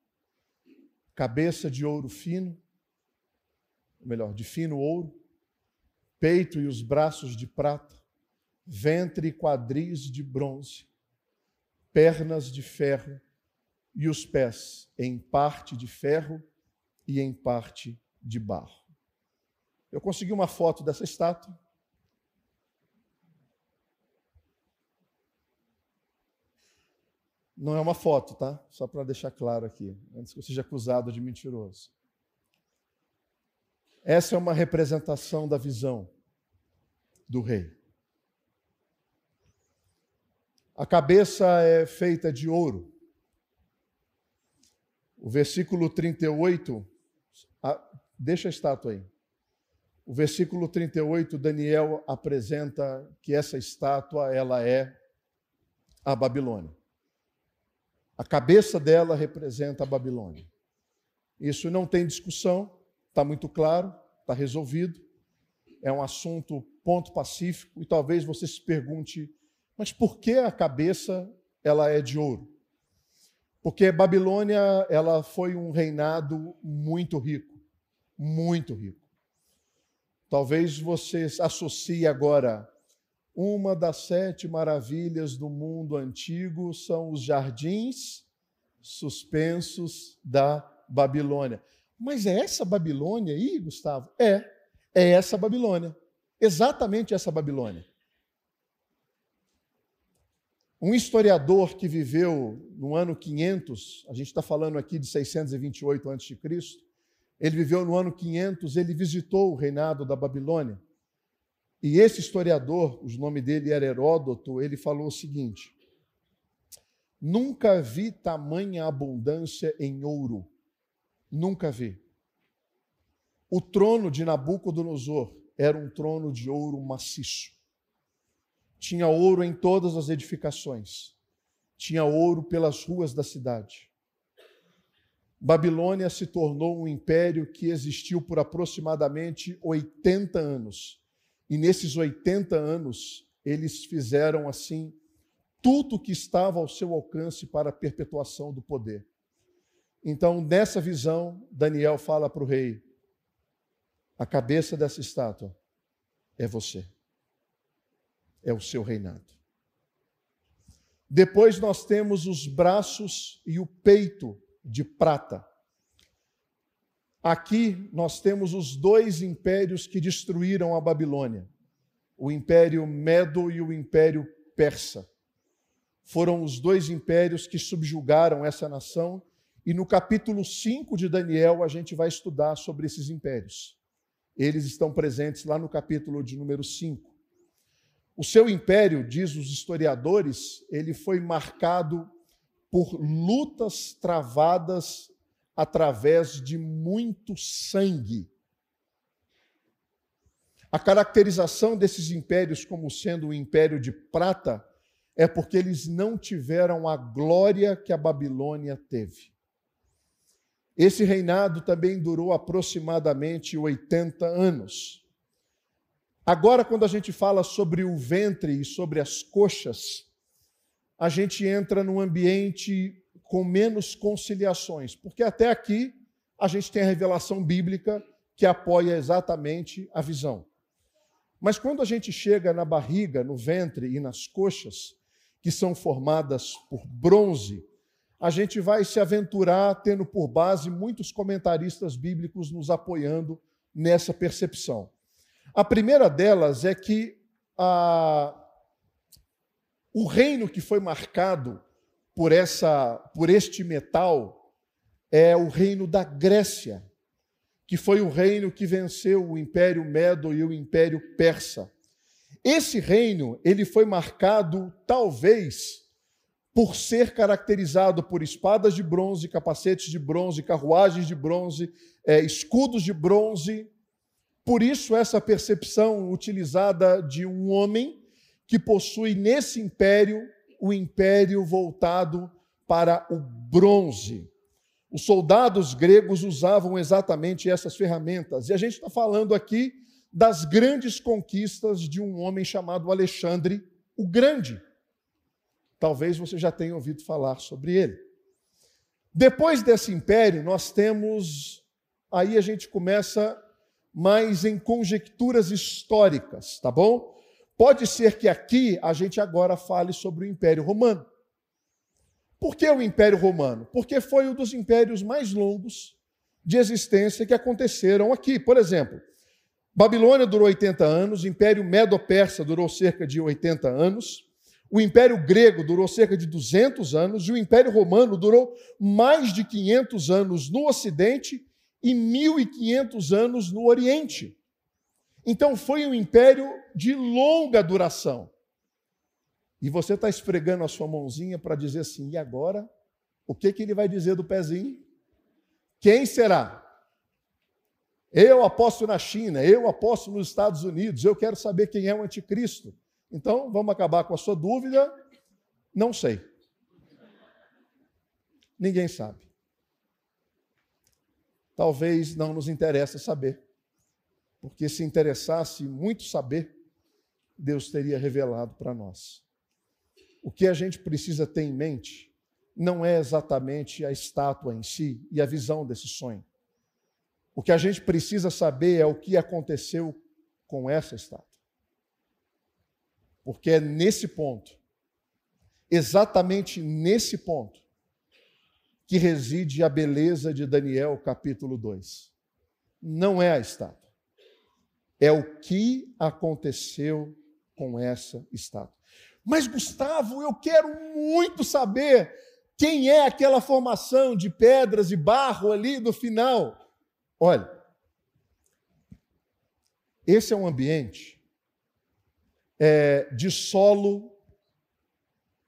[1.14, 2.58] Cabeça de ouro fino,
[4.00, 5.14] ou melhor, de fino ouro,
[6.20, 8.02] peito e os braços de prata,
[8.66, 10.88] ventre e quadris de bronze,
[11.92, 13.22] pernas de ferro
[13.96, 16.42] e os pés em parte de ferro
[17.08, 18.84] e em parte de barro.
[19.92, 21.58] Eu consegui uma foto dessa estátua.
[27.56, 28.62] Não é uma foto, tá?
[28.70, 31.92] Só para deixar claro aqui, antes que eu seja acusado de mentiroso.
[34.02, 36.10] Essa é uma representação da visão
[37.30, 37.72] do rei.
[40.76, 42.93] A cabeça é feita de ouro.
[45.24, 46.86] O versículo 38,
[48.20, 49.02] deixa a estátua aí.
[50.06, 54.94] O versículo 38, Daniel apresenta que essa estátua ela é
[56.04, 56.76] a Babilônia.
[58.18, 60.46] A cabeça dela representa a Babilônia.
[61.40, 65.00] Isso não tem discussão, está muito claro, está resolvido.
[65.82, 69.34] É um assunto ponto pacífico e talvez você se pergunte,
[69.78, 71.34] mas por que a cabeça
[71.64, 72.53] ela é de ouro?
[73.64, 77.58] Porque Babilônia, ela foi um reinado muito rico,
[78.18, 79.02] muito rico.
[80.30, 82.70] Talvez você associe agora
[83.34, 88.26] uma das sete maravilhas do mundo antigo são os jardins
[88.82, 91.64] suspensos da Babilônia.
[91.98, 94.10] Mas é essa Babilônia aí, Gustavo?
[94.20, 94.44] É,
[94.94, 95.96] é essa Babilônia.
[96.40, 97.86] Exatamente essa Babilônia.
[100.86, 106.38] Um historiador que viveu no ano 500, a gente está falando aqui de 628 a.C.,
[107.40, 110.78] ele viveu no ano 500, ele visitou o reinado da Babilônia.
[111.82, 115.74] E esse historiador, o nome dele era Heródoto, ele falou o seguinte:
[117.22, 120.46] Nunca vi tamanha abundância em ouro.
[121.32, 121.98] Nunca vi.
[123.50, 127.54] O trono de Nabucodonosor era um trono de ouro maciço
[128.84, 131.16] tinha ouro em todas as edificações,
[131.78, 133.90] tinha ouro pelas ruas da cidade.
[135.40, 141.02] Babilônia se tornou um império que existiu por aproximadamente 80 anos.
[141.50, 144.94] E nesses 80 anos, eles fizeram assim
[145.62, 149.08] tudo o que estava ao seu alcance para a perpetuação do poder.
[150.04, 152.84] Então, nessa visão, Daniel fala para o rei:
[154.18, 155.58] a cabeça dessa estátua
[156.38, 156.93] é você
[158.44, 159.34] é o seu reinado.
[161.10, 165.46] Depois nós temos os braços e o peito de prata.
[167.22, 171.48] Aqui nós temos os dois impérios que destruíram a Babilônia:
[172.18, 175.08] o Império Medo e o Império Persa.
[176.04, 179.22] Foram os dois impérios que subjugaram essa nação,
[179.66, 183.78] e no capítulo 5 de Daniel a gente vai estudar sobre esses impérios.
[184.36, 187.13] Eles estão presentes lá no capítulo de número 5.
[188.16, 192.10] O seu império, diz os historiadores, ele foi marcado
[192.70, 195.12] por lutas travadas
[195.56, 198.30] através de muito sangue.
[200.72, 204.64] A caracterização desses impérios como sendo um império de prata
[205.16, 209.32] é porque eles não tiveram a glória que a Babilônia teve.
[210.76, 215.03] Esse reinado também durou aproximadamente 80 anos.
[216.26, 220.06] Agora, quando a gente fala sobre o ventre e sobre as coxas,
[220.98, 225.94] a gente entra num ambiente com menos conciliações, porque até aqui
[226.40, 228.02] a gente tem a revelação bíblica
[228.38, 230.46] que apoia exatamente a visão.
[231.42, 234.96] Mas quando a gente chega na barriga, no ventre e nas coxas,
[235.42, 237.66] que são formadas por bronze,
[238.18, 243.38] a gente vai se aventurar tendo por base muitos comentaristas bíblicos nos apoiando
[243.76, 244.90] nessa percepção.
[245.56, 247.16] A primeira delas é que
[247.58, 248.34] a,
[249.94, 251.62] o reino que foi marcado
[252.16, 254.52] por, essa, por este metal
[255.12, 256.84] é o reino da Grécia,
[257.68, 261.72] que foi o reino que venceu o Império Medo e o Império Persa.
[262.44, 265.84] Esse reino, ele foi marcado talvez
[266.54, 271.72] por ser caracterizado por espadas de bronze, capacetes de bronze, carruagens de bronze,
[272.06, 273.70] é, escudos de bronze.
[274.46, 278.02] Por isso, essa percepção utilizada de um homem
[278.46, 280.28] que possui nesse império
[280.60, 282.32] o império voltado
[282.68, 284.30] para o bronze.
[284.92, 288.48] Os soldados gregos usavam exatamente essas ferramentas.
[288.48, 289.74] E a gente está falando aqui
[290.12, 293.68] das grandes conquistas de um homem chamado Alexandre
[293.98, 294.62] o Grande.
[295.80, 298.00] Talvez você já tenha ouvido falar sobre ele.
[299.14, 301.64] Depois desse império, nós temos.
[302.12, 303.38] Aí a gente começa
[303.94, 307.14] mais em conjecturas históricas, tá bom?
[307.56, 311.06] Pode ser que aqui a gente agora fale sobre o Império Romano.
[312.40, 313.68] Por que o Império Romano?
[313.72, 315.96] Porque foi um dos impérios mais longos
[316.44, 318.40] de existência que aconteceram aqui.
[318.40, 319.00] Por exemplo,
[319.76, 324.28] Babilônia durou 80 anos, o Império Medo-Persa durou cerca de 80 anos,
[324.70, 329.44] o Império Grego durou cerca de 200 anos e o Império Romano durou mais de
[329.44, 331.46] 500 anos no Ocidente
[331.84, 334.38] e 1.500 anos no Oriente.
[335.26, 338.32] Então foi um império de longa duração.
[339.62, 342.70] E você está esfregando a sua mãozinha para dizer assim: e agora?
[343.26, 344.78] O que, que ele vai dizer do pezinho?
[345.80, 346.62] Quem será?
[348.12, 352.04] Eu aposto na China, eu aposto nos Estados Unidos, eu quero saber quem é o
[352.04, 352.76] anticristo.
[353.12, 354.94] Então, vamos acabar com a sua dúvida?
[355.74, 356.22] Não sei.
[358.60, 359.20] Ninguém sabe.
[361.56, 363.42] Talvez não nos interessa saber.
[364.42, 366.56] Porque se interessasse muito saber,
[367.38, 369.24] Deus teria revelado para nós.
[370.22, 372.14] O que a gente precisa ter em mente
[372.56, 376.24] não é exatamente a estátua em si e a visão desse sonho.
[377.36, 380.00] O que a gente precisa saber é o que aconteceu
[380.46, 381.26] com essa estátua.
[383.24, 384.60] Porque é nesse ponto,
[385.72, 387.63] exatamente nesse ponto,
[388.94, 392.14] que reside a beleza de Daniel, capítulo 2.
[392.80, 393.82] Não é a estátua
[395.00, 397.18] é o que aconteceu
[397.56, 398.78] com essa estátua.
[399.26, 402.14] Mas, Gustavo, eu quero muito saber
[402.56, 406.56] quem é aquela formação de pedras e barro ali no final.
[407.20, 407.52] Olha,
[410.06, 411.20] esse é um ambiente
[412.60, 414.16] é, de solo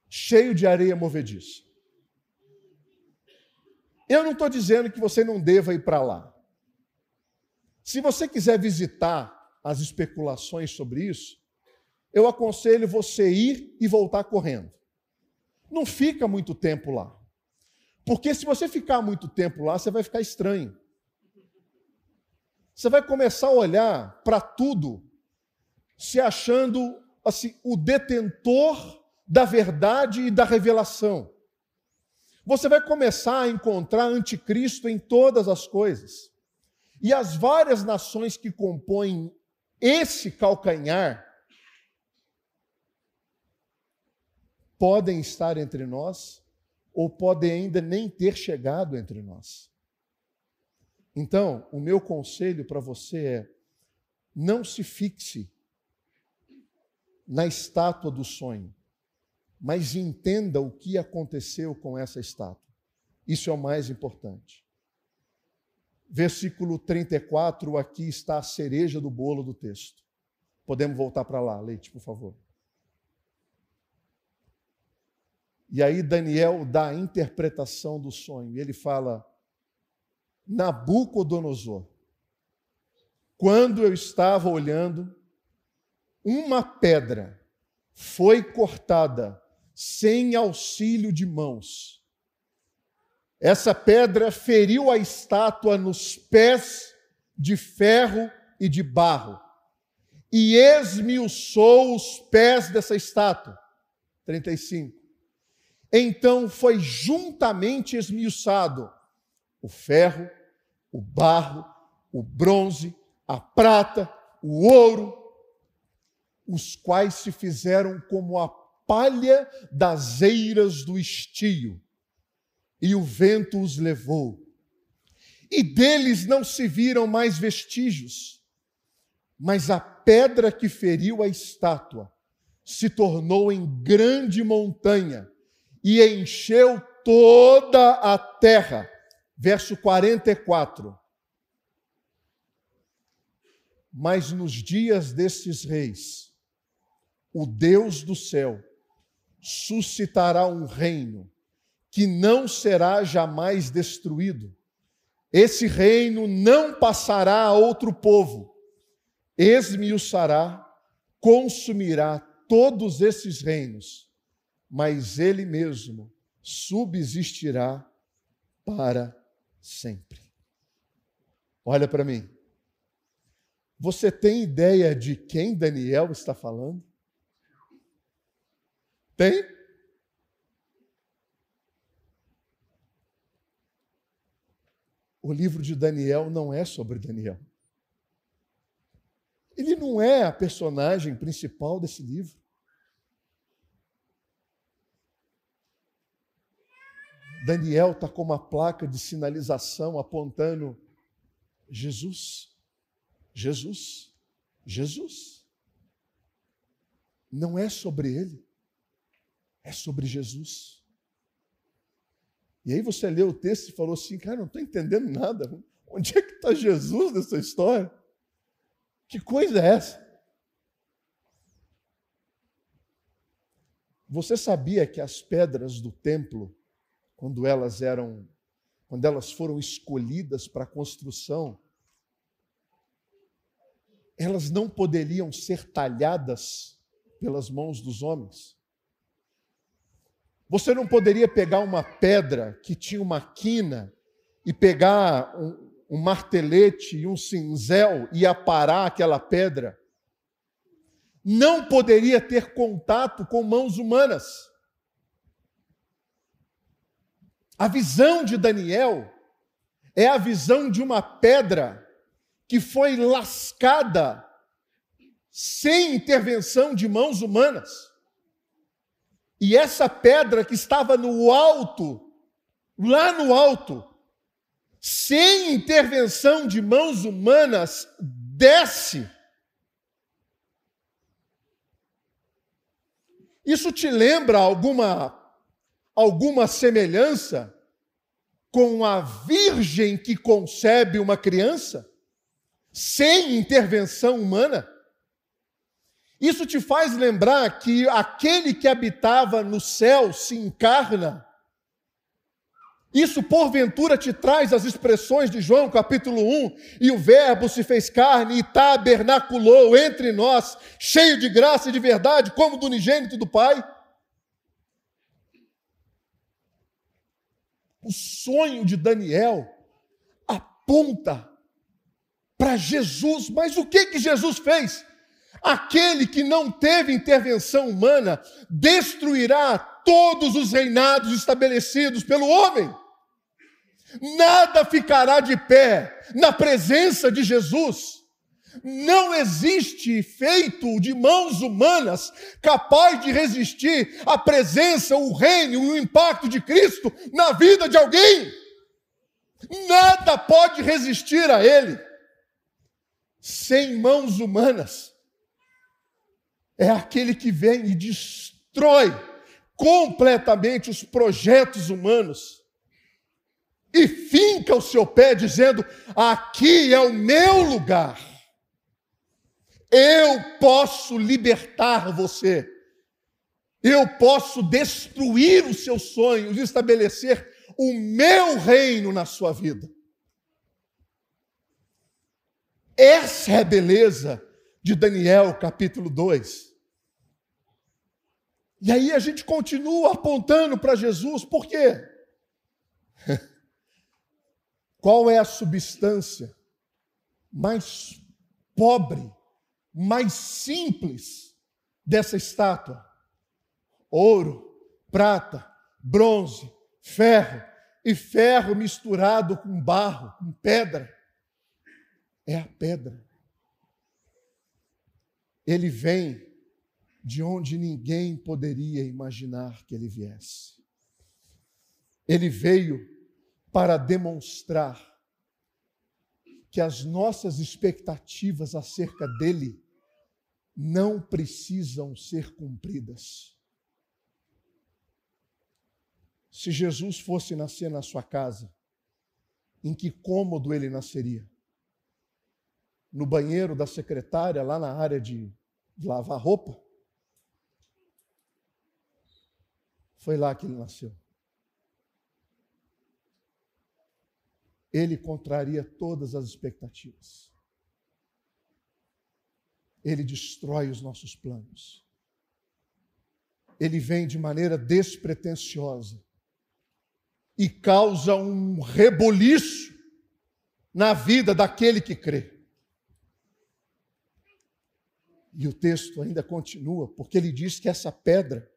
[0.09, 1.64] cheio de areia movediça.
[4.07, 6.33] Eu não estou dizendo que você não deva ir para lá.
[7.83, 9.33] Se você quiser visitar
[9.63, 11.37] as especulações sobre isso,
[12.13, 14.71] eu aconselho você ir e voltar correndo.
[15.69, 17.15] Não fica muito tempo lá.
[18.05, 20.77] Porque se você ficar muito tempo lá, você vai ficar estranho.
[22.73, 25.03] Você vai começar a olhar para tudo
[25.97, 31.34] se achando assim o detentor da verdade e da revelação.
[32.45, 36.31] Você vai começar a encontrar anticristo em todas as coisas.
[37.01, 39.33] E as várias nações que compõem
[39.81, 41.25] esse calcanhar
[44.77, 46.43] podem estar entre nós
[46.93, 49.71] ou podem ainda nem ter chegado entre nós.
[51.15, 53.51] Então, o meu conselho para você é:
[54.35, 55.51] não se fixe
[57.27, 58.73] na estátua do sonho,
[59.65, 62.71] mas entenda o que aconteceu com essa estátua.
[63.27, 64.63] Isso é o mais importante.
[66.07, 70.03] Versículo 34, aqui está a cereja do bolo do texto.
[70.67, 72.35] Podemos voltar para lá, Leite, por favor.
[75.67, 78.55] E aí Daniel dá a interpretação do sonho.
[78.59, 79.25] Ele fala:
[80.45, 81.87] Nabucodonosor,
[83.35, 85.11] quando eu estava olhando,
[86.23, 87.41] uma pedra
[87.95, 89.41] foi cortada
[89.75, 91.95] sem auxílio de mãos
[93.39, 96.95] essa pedra feriu a estátua nos pés
[97.37, 99.39] de ferro e de barro
[100.31, 103.55] e esmiuçou os pés dessa estátua.
[104.25, 104.97] 35.
[105.93, 108.91] Então foi juntamente esmiuçado
[109.61, 110.29] o ferro,
[110.91, 111.65] o barro,
[112.11, 112.95] o bronze,
[113.27, 114.11] a prata,
[114.41, 115.15] o ouro,
[116.47, 121.81] os quais se fizeram como a palha das eiras do estio,
[122.81, 124.43] e o vento os levou.
[125.49, 128.43] E deles não se viram mais vestígios,
[129.39, 132.11] mas a pedra que feriu a estátua
[132.63, 135.29] se tornou em grande montanha
[135.83, 138.89] e encheu toda a terra.
[139.37, 140.97] Verso 44.
[143.93, 146.33] Mas nos dias destes reis,
[147.31, 148.61] o Deus do céu
[149.47, 151.31] suscitará um reino
[151.91, 154.55] que não será jamais destruído.
[155.31, 158.55] Esse reino não passará a outro povo,
[159.37, 160.65] esmiuçará,
[161.19, 162.19] consumirá
[162.49, 164.09] todos esses reinos,
[164.67, 167.87] mas ele mesmo subsistirá
[168.65, 169.15] para
[169.61, 170.19] sempre.
[171.63, 172.27] Olha para mim.
[173.79, 176.83] Você tem ideia de quem Daniel está falando?
[179.15, 179.55] Tem?
[185.21, 187.39] O livro de Daniel não é sobre Daniel.
[189.57, 192.37] Ele não é a personagem principal desse livro.
[197.45, 200.75] Daniel está com uma placa de sinalização apontando
[201.69, 202.55] Jesus,
[203.33, 204.13] Jesus,
[204.65, 205.45] Jesus.
[207.31, 208.45] Não é sobre ele,
[209.65, 210.83] é sobre Jesus.
[212.63, 215.51] E aí você leu o texto e falou assim, cara, não estou entendendo nada.
[215.87, 217.91] Onde é que está Jesus nessa história?
[219.07, 220.05] Que coisa é essa?
[224.07, 226.55] Você sabia que as pedras do templo,
[227.17, 228.27] quando elas eram,
[228.87, 231.59] quando elas foram escolhidas para a construção,
[234.17, 236.79] elas não poderiam ser talhadas
[237.19, 238.55] pelas mãos dos homens.
[240.49, 243.91] Você não poderia pegar uma pedra que tinha uma quina
[244.45, 249.79] e pegar um, um martelete e um cinzel e aparar aquela pedra,
[251.23, 254.47] não poderia ter contato com mãos humanas.
[257.57, 259.11] A visão de Daniel
[259.95, 261.83] é a visão de uma pedra
[262.47, 264.23] que foi lascada
[265.31, 267.94] sem intervenção de mãos humanas.
[269.45, 272.11] E essa pedra que estava no alto,
[272.75, 273.87] lá no alto,
[274.81, 279.07] sem intervenção de mãos humanas, desce.
[283.45, 285.15] Isso te lembra alguma
[285.95, 287.55] alguma semelhança
[288.49, 291.87] com a virgem que concebe uma criança
[292.73, 294.67] sem intervenção humana?
[296.19, 301.25] Isso te faz lembrar que aquele que habitava no céu se encarna
[302.95, 307.89] isso, porventura, te traz as expressões de João capítulo 1, e o Verbo se fez
[307.89, 313.27] carne e tabernaculou entre nós, cheio de graça e de verdade, como do unigênito do
[313.27, 313.61] Pai.
[317.81, 319.45] O sonho de Daniel
[320.25, 321.29] aponta
[322.37, 324.85] para Jesus, mas o que que Jesus fez?
[325.45, 332.73] Aquele que não teve intervenção humana destruirá todos os reinados estabelecidos pelo homem
[334.01, 338.03] nada ficará de pé na presença de Jesus.
[338.63, 345.77] Não existe feito de mãos humanas capaz de resistir à presença, o reino e o
[345.77, 348.31] impacto de Cristo na vida de alguém.
[349.67, 351.77] Nada pode resistir a Ele
[353.19, 354.94] sem mãos humanas.
[356.57, 358.91] É aquele que vem e destrói
[359.55, 362.43] completamente os projetos humanos
[363.73, 367.99] e finca o seu pé, dizendo: Aqui é o meu lugar.
[369.69, 372.49] Eu posso libertar você.
[373.61, 379.69] Eu posso destruir os seus sonhos estabelecer o meu reino na sua vida.
[382.77, 384.21] Essa é a beleza
[384.65, 386.51] de Daniel, capítulo 2.
[388.59, 391.87] E aí a gente continua apontando para Jesus, por quê?
[394.81, 396.35] Qual é a substância
[397.31, 398.01] mais
[398.55, 399.13] pobre,
[399.71, 401.37] mais simples
[401.85, 402.83] dessa estátua?
[403.91, 404.59] Ouro,
[404.89, 405.47] prata,
[405.79, 406.51] bronze,
[406.81, 407.39] ferro
[407.85, 410.91] e ferro misturado com barro, com pedra.
[412.25, 413.04] É a pedra.
[415.45, 416.25] Ele vem
[417.03, 420.55] de onde ninguém poderia imaginar que ele viesse.
[422.07, 422.79] Ele veio
[423.51, 424.93] para demonstrar
[426.49, 429.63] que as nossas expectativas acerca dele
[430.55, 433.37] não precisam ser cumpridas.
[436.31, 438.53] Se Jesus fosse nascer na sua casa,
[439.63, 441.29] em que cômodo ele nasceria?
[442.95, 445.29] No banheiro da secretária, lá na área de
[445.83, 446.57] lavar roupa?
[449.97, 450.95] Foi lá que ele nasceu.
[454.71, 457.29] Ele contraria todas as expectativas.
[459.83, 461.85] Ele destrói os nossos planos.
[463.59, 466.01] Ele vem de maneira despretensiosa
[467.37, 469.75] e causa um reboliço
[470.73, 472.34] na vida daquele que crê.
[475.37, 478.49] E o texto ainda continua, porque ele diz que essa pedra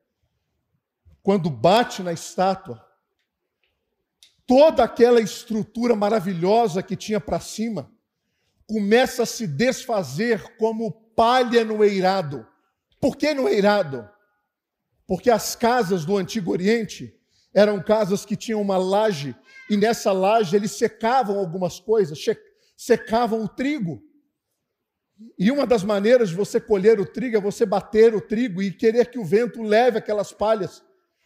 [1.29, 2.83] quando bate na estátua,
[4.47, 7.93] toda aquela estrutura maravilhosa que tinha para cima
[8.67, 12.47] começa a se desfazer como palha no eirado.
[12.99, 14.09] Por que no eirado?
[15.07, 17.15] Porque as casas do Antigo Oriente
[17.53, 19.37] eram casas que tinham uma laje
[19.69, 22.19] e nessa laje eles secavam algumas coisas,
[22.75, 24.03] secavam o trigo.
[25.39, 28.71] E uma das maneiras de você colher o trigo é você bater o trigo e
[28.71, 30.83] querer que o vento leve aquelas palhas.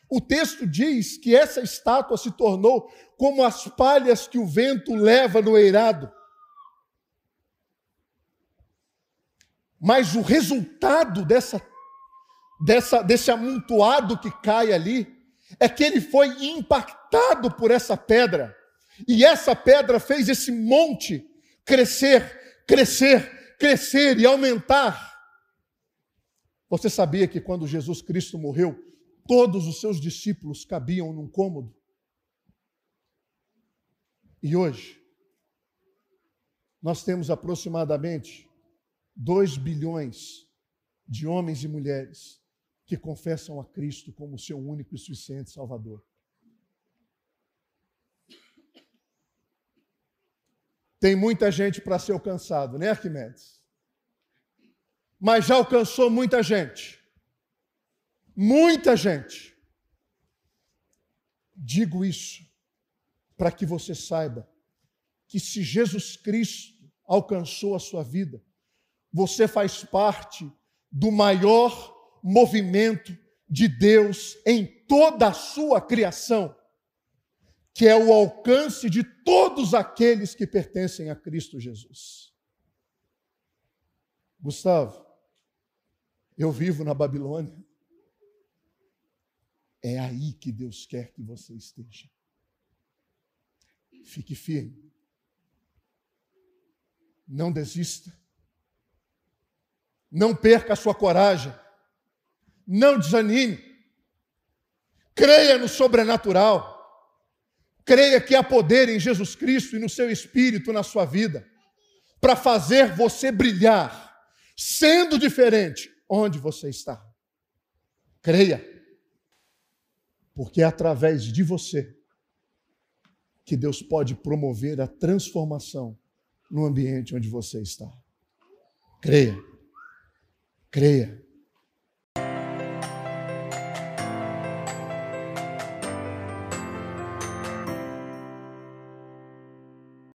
[0.08, 5.40] O texto diz que essa estátua se tornou como as palhas que o vento leva
[5.40, 6.10] no eirado.
[9.80, 11.60] Mas o resultado dessa,
[12.64, 15.06] dessa, desse amontoado que cai ali
[15.58, 18.56] é que ele foi impactado por essa pedra.
[19.08, 21.26] E essa pedra fez esse monte
[21.64, 25.16] crescer, crescer, crescer e aumentar.
[26.68, 28.76] Você sabia que quando Jesus Cristo morreu,
[29.24, 31.72] todos os seus discípulos cabiam num cômodo.
[34.42, 35.00] E hoje,
[36.82, 38.50] nós temos aproximadamente
[39.14, 40.44] 2 bilhões
[41.06, 42.42] de homens e mulheres
[42.84, 46.04] que confessam a Cristo como seu único e suficiente Salvador.
[51.02, 53.60] Tem muita gente para ser alcançado, né, Arquimedes?
[55.18, 56.96] Mas já alcançou muita gente.
[58.36, 59.52] Muita gente.
[61.56, 62.44] Digo isso
[63.36, 64.48] para que você saiba
[65.26, 66.72] que se Jesus Cristo
[67.04, 68.40] alcançou a sua vida,
[69.12, 70.48] você faz parte
[70.88, 76.54] do maior movimento de Deus em toda a sua criação,
[77.74, 82.32] que é o alcance de todos aqueles que pertencem a Cristo Jesus.
[84.38, 85.06] Gustavo,
[86.36, 87.56] eu vivo na Babilônia.
[89.82, 92.08] É aí que Deus quer que você esteja.
[94.04, 94.92] Fique firme.
[97.26, 98.16] Não desista.
[100.10, 101.52] Não perca a sua coragem.
[102.66, 103.58] Não desanime.
[105.14, 106.71] Creia no sobrenatural.
[107.84, 111.46] Creia que há poder em Jesus Cristo e no seu espírito na sua vida
[112.20, 114.16] para fazer você brilhar,
[114.56, 117.04] sendo diferente onde você está.
[118.20, 118.72] Creia
[120.34, 121.94] porque é através de você
[123.44, 125.98] que Deus pode promover a transformação
[126.50, 127.90] no ambiente onde você está.
[129.00, 129.36] Creia,
[130.70, 131.21] creia.